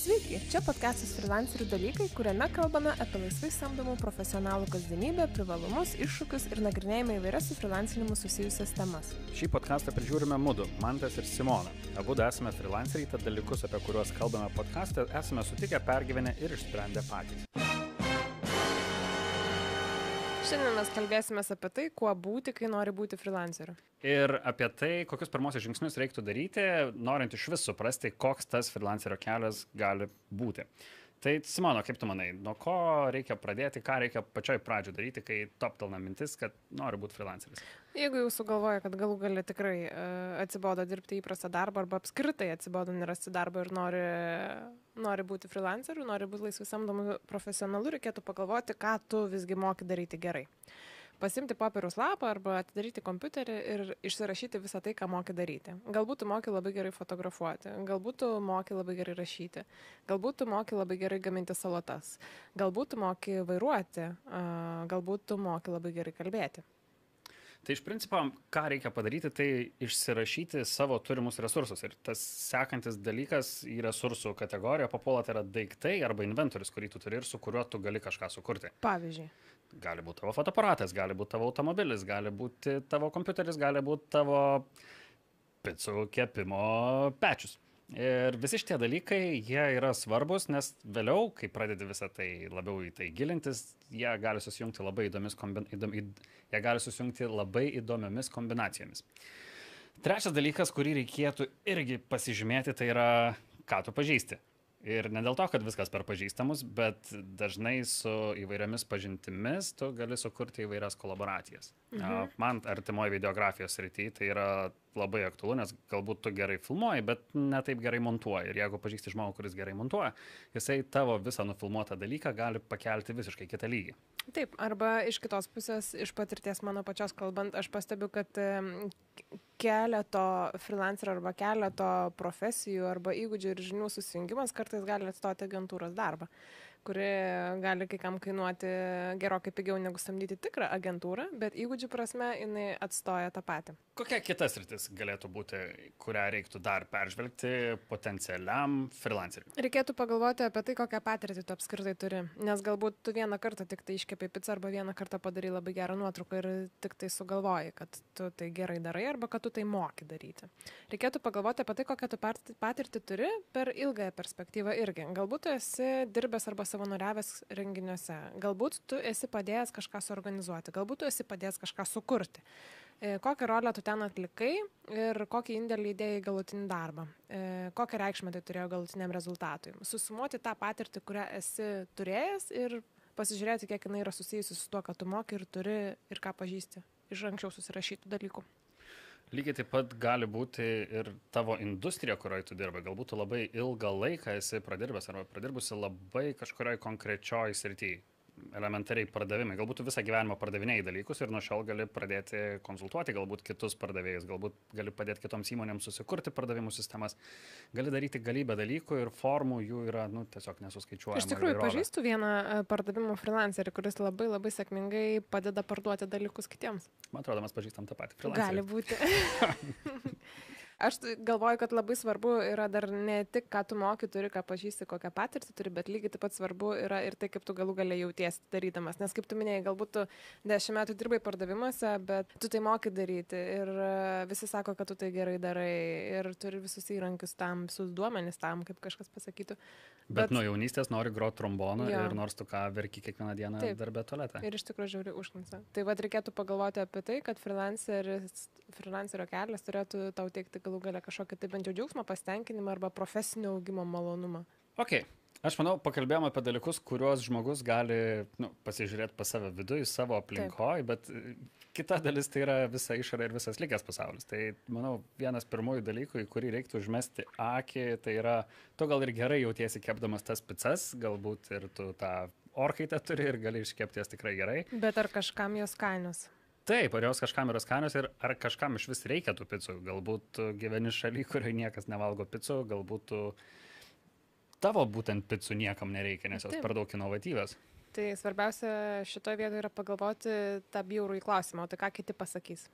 [0.00, 6.62] Sveiki, čia podcastas freelancerių dalykai, kuriame kalbame apie laisvai samdomų profesionalų kasdienybę, privalumus, iššūkius ir
[6.64, 9.12] nagrinėjame įvairias su freelancinimu susijusias temas.
[9.36, 11.68] Šį podcastą prižiūrime Mudu, Mantas ir Simona.
[12.00, 17.59] Abu esame freelanceriai, tad dalykus, apie kuriuos kalbame podcast'e, esame sutikę, pergyvenę ir išsprendę patys.
[20.50, 23.76] Šiandien mes kalbėsime apie tai, kuo būti, kai nori būti freelanceriu.
[24.02, 26.64] Ir apie tai, kokius pirmosius žingsnius reiktų daryti,
[26.98, 30.64] norint iš vis suprasti, koks tas freelancerio kelias gali būti.
[31.20, 32.74] Tai Simono, kaip tu manai, nuo ko
[33.12, 37.60] reikia pradėti, ką reikia pačioj pradžioje daryti, kai toptelna mintis, kad nori būti freelanceris?
[37.92, 42.94] Jeigu jau sugalvoja, kad galų gali tikrai uh, atsibodo dirbti įprastą darbą arba apskritai atsibodo
[42.96, 44.02] nerasti darbą ir nori,
[45.04, 50.22] nori būti freelanceriu, nori būti laisvai samdomu profesionalu, reikėtų pagalvoti, ką tu visgi moki daryti
[50.22, 50.46] gerai.
[51.20, 55.74] Pasimti popieriaus lapą arba atidaryti kompiuterį ir išsirašyti visą tai, ką moki daryti.
[55.92, 59.66] Galbūt tu moki labai gerai fotografuoti, galbūt tu moki labai gerai rašyti,
[60.08, 62.14] galbūt tu moki labai gerai gaminti salotas,
[62.56, 64.08] galbūt tu moki vairuoti,
[64.88, 66.64] galbūt tu moki labai gerai kalbėti.
[67.60, 69.48] Tai iš principo, ką reikia padaryti, tai
[69.84, 71.82] išsirašyti savo turimus resursus.
[71.84, 77.02] Ir tas sekantis dalykas į resursų kategoriją papuola tai yra daiktai arba inventorius, kurį tu
[77.04, 78.72] turi ir su kuriuo tu gali kažką sukurti.
[78.80, 79.28] Pavyzdžiui.
[79.78, 84.40] Gali būti tavo fotoaparatas, gali būti tavo automobilis, gali būti tavo kompiuteris, gali būti tavo
[85.64, 86.62] picų kepimo
[87.20, 87.58] pečius.
[87.90, 92.92] Ir visi šitie dalykai, jie yra svarbus, nes vėliau, kai pradedi visą tai labiau į
[92.94, 95.66] tai gilintis, jie gali susijungti labai, kombin...
[95.74, 95.96] įdom...
[95.98, 99.02] jie gali susijungti labai įdomiomis kombinacijomis.
[100.06, 103.08] Trečias dalykas, kurį reikėtų irgi pasižymėti, tai yra,
[103.66, 104.38] ką tu pažįsti.
[104.88, 110.16] Ir ne dėl to, kad viskas per pažįstamus, bet dažnai su įvairiomis pažintimis tu gali
[110.16, 111.74] sukurti įvairias kolaboracijas.
[111.92, 112.30] Mhm.
[112.40, 114.46] Man artimoji videografijos rytyje tai yra
[114.96, 118.50] labai aktualu, nes galbūt tu gerai filmuoji, bet ne taip gerai montuoji.
[118.50, 120.14] Ir jeigu pažįsti žmogų, kuris gerai montuoja,
[120.56, 123.94] jisai tavo visą nufilmuotą dalyką gali pakelti visiškai kitą lygį.
[124.32, 128.32] Taip, arba iš kitos pusės, iš patirties mano pačios kalbant, aš pastebiu, kad
[129.60, 130.24] keleto
[130.64, 131.90] freelancerio arba keleto
[132.20, 136.30] profesijų arba įgūdžių ir žinių susijungimas kartais gali atstoti agentūros darbą
[136.84, 137.08] kuri
[137.60, 138.68] gali kai kam kainuoti
[139.20, 143.76] gerokai pigiau negu samdyti tikrą agentūrą, bet įgūdžių prasme jinai atstoja tą patį.
[144.00, 145.58] Kokia kitas rytis galėtų būti,
[146.00, 147.50] kurią reiktų dar peržvelgti
[147.90, 149.50] potencialiam freelanceriui?
[149.60, 153.84] Reikėtų pagalvoti apie tai, kokią patirtį tu apskritai turi, nes galbūt tu vieną kartą tik
[153.84, 156.48] tai iškepi pizzą arba vieną kartą padarai labai gerą nuotrauką ir
[156.80, 160.48] tik tai sugalvoji, kad tu tai gerai darai arba kad tu tai moki daryti.
[160.96, 162.22] Reikėtų pagalvoti apie tai, kokią tu
[162.64, 165.10] patirtį turi per ilgąją perspektyvą irgi.
[165.12, 171.12] Galbūt tu esi dirbęs arba savanoriavęs renginiuose, galbūt tu esi padėjęs kažką suorganizuoti, galbūt tu
[171.12, 172.48] esi padėjęs kažką sukurti.
[173.00, 174.52] E, kokią rolę tu ten atlikai
[174.92, 177.38] ir kokį indėlį įdėjai į galutinį darbą, e,
[177.78, 179.72] kokią reikšmę tai turėjo galutiniam rezultatui.
[179.88, 182.76] Susumuoti tą patirtį, kurią esi turėjęs ir
[183.16, 185.78] pasižiūrėti, kiek jinai yra susijusi su tuo, ką tu moki ir turi
[186.12, 186.84] ir ką pažįsti
[187.16, 188.44] iš anksčiau susirašytų dalykų.
[189.32, 190.68] Lygiai taip pat gali būti
[191.00, 192.82] ir tavo industrija, kurioje tu dirbi.
[192.84, 198.00] Galbūt tu labai ilgą laiką esi pradirbęs arba pradirbusi labai kažkurioje konkrečioje srityje
[198.56, 199.56] elementariai pardavimai.
[199.58, 204.26] Galbūt tu visą gyvenimą pardavinėjai dalykus ir nuo šiol gali pradėti konsultuoti galbūt kitus pardavėjus,
[204.28, 207.16] galbūt gali padėti kitoms įmonėms susikurti pardavimų sistemas,
[207.76, 211.22] gali daryti galybę dalykų ir formų jų yra nu, tiesiog nesuskaičiuojama.
[211.22, 216.88] Iš tikrųjų, pažįstu vieną e, pardavimų freelancerį, kuris labai labai sėkmingai padeda parduoti dalykus kitiems.
[217.10, 218.20] Man atrodo, mes pažįstam tą patį.
[218.36, 218.98] Gali būti.
[220.80, 224.86] Aš galvoju, kad labai svarbu yra dar ne tik, ką tu moki, turi, ką pažįsti,
[224.88, 228.00] kokią patirtį turi, bet lygiai taip pat svarbu yra ir tai, kaip tu galų galiai
[228.00, 228.96] jautiesi darydamas.
[229.02, 230.04] Nes kaip tu minėjai, galbūt tu
[230.48, 233.90] dešimt metų dirbai pardavimuose, bet tu tai moki daryti ir e,
[234.30, 235.74] visi sako, kad tu tai gerai darai
[236.16, 239.58] ir turi visus įrankius tam, visus duomenis tam, kaip kažkas pasakytų.
[240.10, 242.00] Bet, bet nuo jaunystės nori groti tromboną jo.
[242.08, 244.40] ir nors tu ką verki kiekvieną dieną taip, darbę tualetą.
[244.42, 245.60] Ir iš tikrųjų žiūri užknisa.
[245.76, 251.38] Tai vad reikėtų pagalvoti apie tai, kad freelancerio kelias turėtų tau teikti galų galę kažkokį
[251.40, 254.44] tai bent jau džiaugsmą, pasitenkinimą arba profesinio augimo malonumą.
[254.78, 255.02] Ok.
[255.40, 260.84] Aš manau, pakalbėjome apie dalykus, kuriuos žmogus gali nu, pasižiūrėti pas save viduje, savo aplinkoje,
[260.84, 261.36] bet e,
[261.72, 264.28] kita dalis tai yra visa išorė ir visas likęs pasaulis.
[264.28, 268.34] Tai, manau, vienas pirmųjų dalykų, į kurį reiktų užmesti akį, tai yra,
[268.76, 272.12] tu gal ir gerai jautiesi kepdamas tas pizzas, galbūt ir tu tą
[272.60, 274.58] orkaitę turi ir gali iškepti jas tikrai gerai.
[274.84, 276.26] Bet ar kažkam jos kainos?
[276.70, 279.80] Taip, ar jos kažkam yra skanios ir ar kažkam iš vis reikia tų picų.
[279.88, 283.14] Galbūt gyveni šaly, kurioje niekas nevalgo picų, galbūt
[284.62, 286.62] tavo būtent picų niekam nereikia, nes jos Taip.
[286.62, 287.56] per daug inovatyvios.
[287.90, 290.34] Tai svarbiausia šitoje vietoje yra pagalvoti
[290.70, 292.68] tą bjaurų į klausimą, o tai ką kiti pasakys.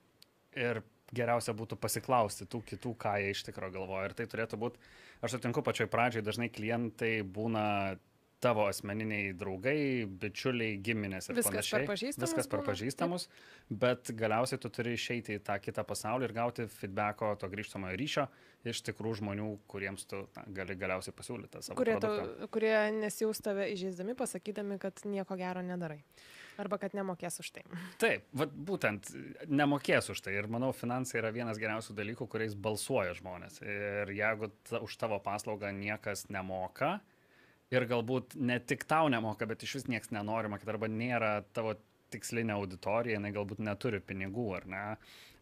[0.57, 0.83] Ir
[1.17, 4.11] geriausia būtų pasiklausti tų kitų, ką jie iš tikrųjų galvoja.
[4.11, 4.83] Ir tai turėtų būti,
[5.25, 7.65] aš sutinku pačioj pradžioj, dažnai klientai būna
[8.43, 11.79] tavo asmeniniai draugai, bičiuliai, giminės ir Viskas panašiai.
[11.81, 13.29] per pažįstamus Viskas per pažįstamus,
[13.85, 18.27] bet galiausiai tu turi išeiti į tą kitą pasaulį ir gauti feedbacko, to grįžtamojo ryšio
[18.67, 22.27] iš tikrų žmonių, kuriems tu na, gali galiausiai pasiūlyti savo Kurie, produktą.
[22.41, 26.03] tau, kurie nesijaus tave įžeisdami, pasakydami, kad nieko gero nedarai.
[26.57, 27.65] Arba kad nemokės už tai.
[28.03, 29.11] Taip, vat, būtent
[29.53, 30.39] nemokės už tai.
[30.41, 33.61] Ir manau, finansai yra vienas geriausių dalykų, kuriais balsuoja žmonės.
[33.63, 36.97] Ir jeigu ta, už tavo paslaugą niekas nemoka,
[37.75, 41.75] ir galbūt ne tik tau nemoka, bet iš vis niekas nenori mokėti, arba nėra tavo
[42.15, 44.85] tikslinė auditorija, jinai galbūt neturi pinigų, ar ne.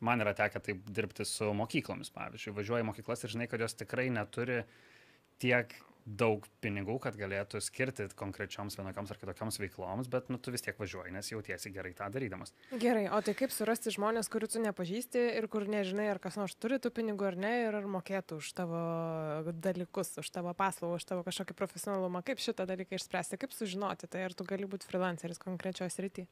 [0.05, 2.55] Man yra tekę taip dirbti su mokyklomis, pavyzdžiui.
[2.57, 4.63] Važiuoji mokyklas ir žinai, kad jos tikrai neturi
[5.43, 5.73] tiek
[6.05, 10.77] daug pinigų, kad galėtų skirti konkrečioms vienokioms ar kitokioms veikloms, bet nu, tu vis tiek
[10.79, 12.53] važiuoji, nes jautiesi gerai tą darydamas.
[12.81, 16.57] Gerai, o tai kaip surasti žmonės, kurių tu nepažįsti ir kur nežinai, ar kas nors
[16.61, 18.85] turi tų pinigų ar ne, ir ar mokėtų už tavo
[19.65, 22.25] dalykus, už tavo paslaugą, už tavo kažkokį profesionalumą.
[22.27, 26.29] Kaip šitą dalyką išspręsti, kaip sužinoti, tai ar tu gali būti freelanceris konkrečios rytį.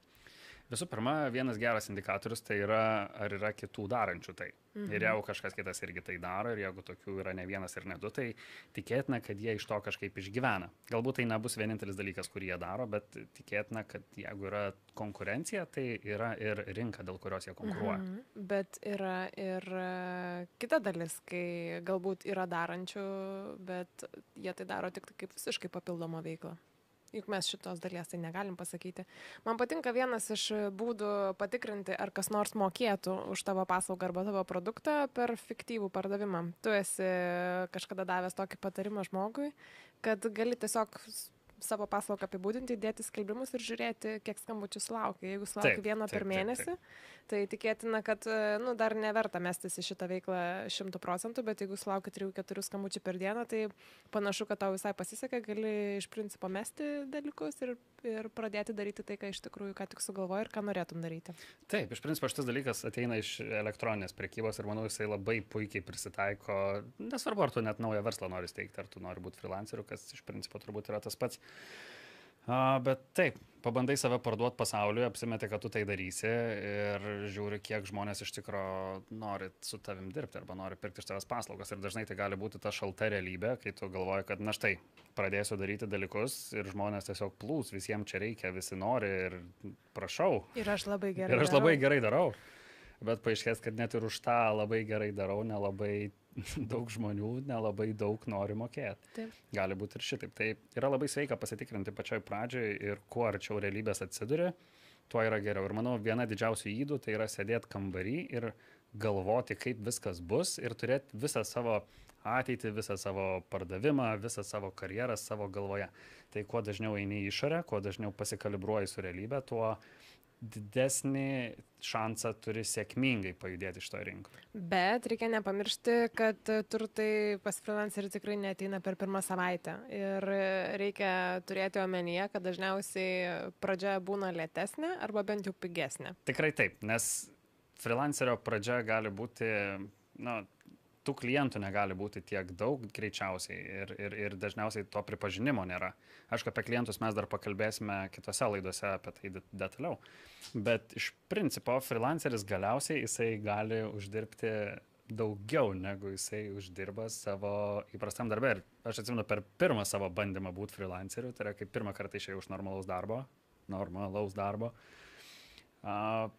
[0.73, 2.83] Visų pirma, vienas geras indikatorius tai yra,
[3.21, 4.49] ar yra kitų darančių tai.
[4.73, 4.93] Mhm.
[4.95, 7.99] Ir jeigu kažkas kitas irgi tai daro, ir jeigu tokių yra ne vienas ir ne
[8.01, 8.31] du, tai
[8.73, 10.71] tikėtina, kad jie iš to kažkaip išgyvena.
[10.89, 14.65] Galbūt tai nebus vienintelis dalykas, kurį jie daro, bet tikėtina, kad jeigu yra
[14.97, 18.01] konkurencija, tai yra ir rinka, dėl kurios jie konkuruoja.
[18.01, 18.43] Mhm.
[18.49, 23.07] Bet yra ir e, kita dalis, kai galbūt yra darančių,
[23.61, 24.09] bet
[24.41, 26.57] jie tai daro tik kaip visiškai papildomą veiklą.
[27.13, 29.05] Juk mes šitos dalies tai negalim pasakyti.
[29.45, 34.45] Man patinka vienas iš būdų patikrinti, ar kas nors mokėtų už tavo paslaugą arba tavo
[34.49, 36.47] produktą per fiktyvų pardavimą.
[36.65, 37.11] Tu esi
[37.75, 39.53] kažkada davęs tokį patarimą žmogui,
[40.01, 40.97] kad gali tiesiog
[41.65, 45.31] savo paslaugą apibūdinti, dėti skelbimus ir žiūrėti, kiek skambučių sulaukia.
[45.35, 46.93] Jeigu sulaukia Taip, vieno taip, per taip, mėnesį, taip.
[47.33, 48.29] tai tikėtina, kad
[48.63, 50.43] nu, dar neverta mestis į šitą veiklą
[50.73, 53.65] šimtų procentų, bet jeigu sulaukia 3-4 skambučių per dieną, tai
[54.15, 57.77] panašu, kad tau visai pasisekė, gali iš principo mesti dalykus ir,
[58.09, 61.35] ir pradėti daryti tai, ką iš tikrųjų ką tik sugalvoji ir ką norėtum daryti.
[61.71, 66.57] Taip, iš principo šitas dalykas ateina iš elektroninės prekybos ir manau, jisai labai puikiai prisitaiko,
[67.03, 70.25] nesvarbu, ar tu net naują verslą nori steigti, ar tu nori būti freelanceriu, kas iš
[70.29, 71.41] principo turbūt yra tas pats.
[72.51, 77.87] A, bet taip, pabandai save parduoti pasauliu, apsimeti, kad tu tai darysi ir žiūri, kiek
[77.89, 81.73] žmonės iš tikrųjų nori su tavim dirbti arba nori pirkti iš tavęs paslaugas.
[81.73, 84.75] Ir dažnai tai gali būti ta šalta realybė, kai tu galvoji, kad na štai,
[85.19, 89.39] pradėsiu daryti dalykus ir žmonės tiesiog plūs, visiems čia reikia, visi nori ir
[89.97, 90.45] prašau.
[90.59, 91.37] Ir aš labai gerai.
[91.37, 92.33] Ir aš labai gerai darau.
[93.03, 96.13] Bet paaiškės, kad net ir už tą labai gerai darau, nelabai
[96.73, 99.11] daug žmonių, nelabai daug nori mokėti.
[99.17, 99.41] Taip.
[99.55, 100.35] Gali būti ir šitaip.
[100.39, 104.53] Tai yra labai sveika pasitikrinti pačioj pradžioj ir kuo arčiau realybės atsiduri,
[105.13, 105.67] tuo yra geriau.
[105.69, 108.53] Ir manau, viena didžiausių įdų tai yra sėdėti kambarį ir
[108.93, 111.81] galvoti, kaip viskas bus ir turėti visą savo
[112.29, 115.89] ateitį, visą savo pardavimą, visą savo karjerą savo galvoje.
[116.33, 119.75] Tai kuo dažniau eini į išorę, kuo dažniau pasikalibruoji su realybė, tuo
[120.43, 121.29] didesnį
[121.87, 124.45] šansą turi sėkmingai pajudėti iš to rinkoje.
[124.55, 129.77] Bet reikia nepamiršti, kad turtai pas freelancerį tikrai neteina per pirmą savaitę.
[129.93, 130.27] Ir
[130.81, 131.13] reikia
[131.49, 136.15] turėti omenyje, kad dažniausiai pradžia būna lėtesnė arba bent jau pigesnė.
[136.29, 137.11] Tikrai taip, nes
[137.83, 139.49] freelancerio pradžia gali būti,
[140.23, 140.43] na,
[141.07, 145.93] tų klientų negali būti tiek daug greičiausiai ir, ir, ir dažniausiai to pripažinimo nėra.
[146.33, 149.99] Aišku, apie klientus mes dar pakalbėsime kitose laidose apie tai detaliau.
[150.55, 154.55] Bet iš principo freelanceris galiausiai jisai gali uždirbti
[155.13, 158.55] daugiau negu jisai uždirba savo įprastam darbę.
[158.57, 162.41] Ir aš atsimenu per pirmą savo bandymą būti freelanceriu, tai yra kaip pirmą kartą išėjau
[162.43, 163.25] iš normalaus darbo,
[163.73, 164.73] normalaus darbo.
[165.83, 166.31] Uh,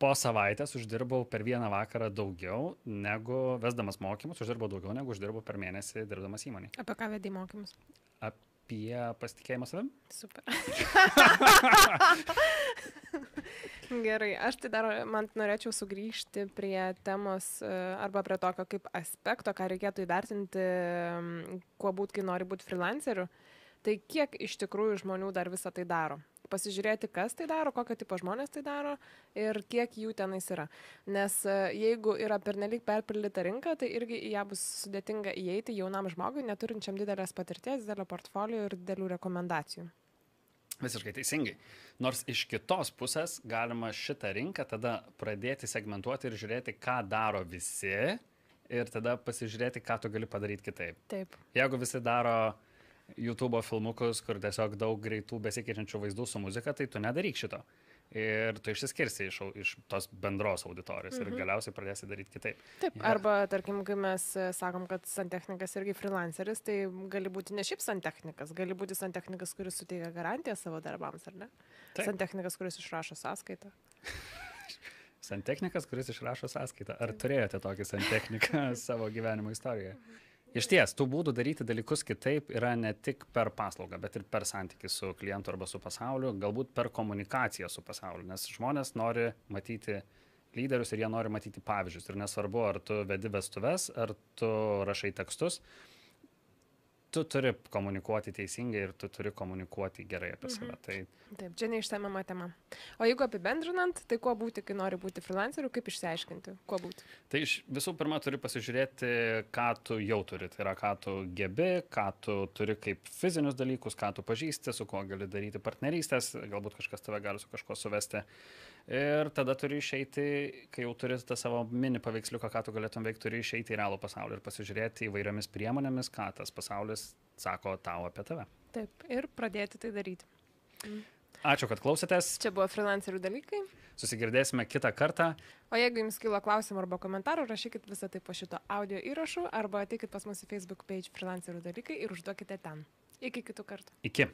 [0.00, 5.60] po savaitės uždirbau per vieną vakarą daugiau negu vesdamas mokymus, uždirbau daugiau negu uždirbau per
[5.60, 6.72] mėnesį dirbdamas įmonį.
[6.80, 7.76] Apie ką vedai mokymus?
[8.24, 9.90] Apie pasitikėjimą savim.
[10.14, 10.42] Super.
[13.90, 19.50] Gerai, aš tai dar, man norėčiau sugrįžti prie temos e, arba prie tokio kaip aspekto,
[19.56, 20.66] ką reikėtų įvertinti,
[21.82, 23.26] kuo būt, kai nori būti freelanceriu.
[23.82, 26.20] Tai kiek iš tikrųjų žmonių dar visą tai daro?
[26.50, 28.96] Pasižiūrėti, kas tai daro, kokio tipo žmonės tai daro
[29.38, 30.66] ir kiek jų tenais yra.
[31.10, 36.10] Nes e, jeigu yra pernelyg perpildyta rinka, tai irgi į ją bus sudėtinga įeiti jaunam
[36.12, 39.88] žmogui, neturinčiam didelės patirties, didelio portfolio ir didelių rekomendacijų.
[40.80, 41.54] Visiškai teisingai.
[42.00, 47.92] Nors iš kitos pusės galima šitą rinką tada pradėti segmentuoti ir žiūrėti, ką daro visi
[48.70, 50.98] ir tada pasižiūrėti, ką tu gali padaryti kitaip.
[51.12, 51.36] Taip.
[51.56, 52.54] Jeigu visi daro
[53.16, 57.62] YouTube filmukus, kur tiesiog daug greitų besikeičiančių vaizdų su muzika, tai tu nedaryk šito.
[58.10, 62.58] ir tu išsiskirsi iš, iš tos bendros auditorijos ir galiausiai pradėsi daryti kitaip.
[62.82, 63.04] Taip, Jo.
[63.06, 67.78] arba tarkim, kai mes e, sakom, kad santechnikas irgi freelanceris, tai gali būti ne šiaip
[67.84, 71.48] santechnikas, gali būti santechnikas, kuris suteikia garantiją savo darbams, ar ne?
[71.94, 72.08] Taip.
[72.10, 73.70] Santechnikas, kuris išrašo sąskaitą.
[75.30, 76.96] Santechnikas, kuris išrašo sąskaitą.
[76.98, 79.94] Ar turėjote tokį santechniką savo gyvenimo istorijoje?
[80.50, 84.42] Iš ties, tų būdų daryti dalykus kitaip yra ne tik per paslaugą, bet ir per
[84.48, 90.00] santykių su klientu arba su pasauliu, galbūt per komunikaciją su pasauliu, nes žmonės nori matyti
[90.58, 92.10] lyderius ir jie nori matyti pavyzdžius.
[92.10, 94.50] Ir nesvarbu, ar tu vedi vestuves, ar tu
[94.88, 95.60] rašai tekstus,
[97.10, 100.76] tu turi komunikuoti teisingai ir tu turi komunikuoti gerai apie save.
[100.84, 100.98] Tai
[101.38, 102.48] Taip, čia neišsamiama tema.
[102.98, 107.06] O jeigu apibendrinant, tai kuo būti, kai nori būti freelanceriu, kaip išsiaiškinti, kuo būti?
[107.30, 109.10] Tai iš visų pirma turi pasižiūrėti,
[109.54, 110.48] ką tu jau turi.
[110.50, 114.88] Tai yra, ką tu gebi, ką tu turi kaip fizinius dalykus, ką tu pažįsti, su
[114.90, 118.24] kuo gali daryti partnerystės, galbūt kažkas tave gali su kažkuo suvesti.
[118.90, 120.22] Ir tada turi išeiti,
[120.74, 124.00] kai jau turi tą savo mini paveiksliuką, ką tu galėtum veikti, turi išeiti į realų
[124.02, 128.48] pasaulį ir pasižiūrėti įvairiomis priemonėmis, ką tas pasaulis sako tau apie tave.
[128.74, 130.26] Taip, ir pradėti tai daryti.
[131.46, 132.34] Ačiū, kad klausėtės.
[132.42, 133.62] Čia buvo freelancerių dalykai.
[134.00, 135.30] Susigirdėsime kitą kartą.
[135.70, 139.84] O jeigu jums kilo klausimų arba komentarų, rašykit visą tai po šito audio įrašu arba
[139.86, 142.82] ateikit pas mūsų Facebook page freelancerių dalykai ir užduokite ten.
[143.22, 143.94] Iki kitų kartų.
[144.08, 144.32] Iki.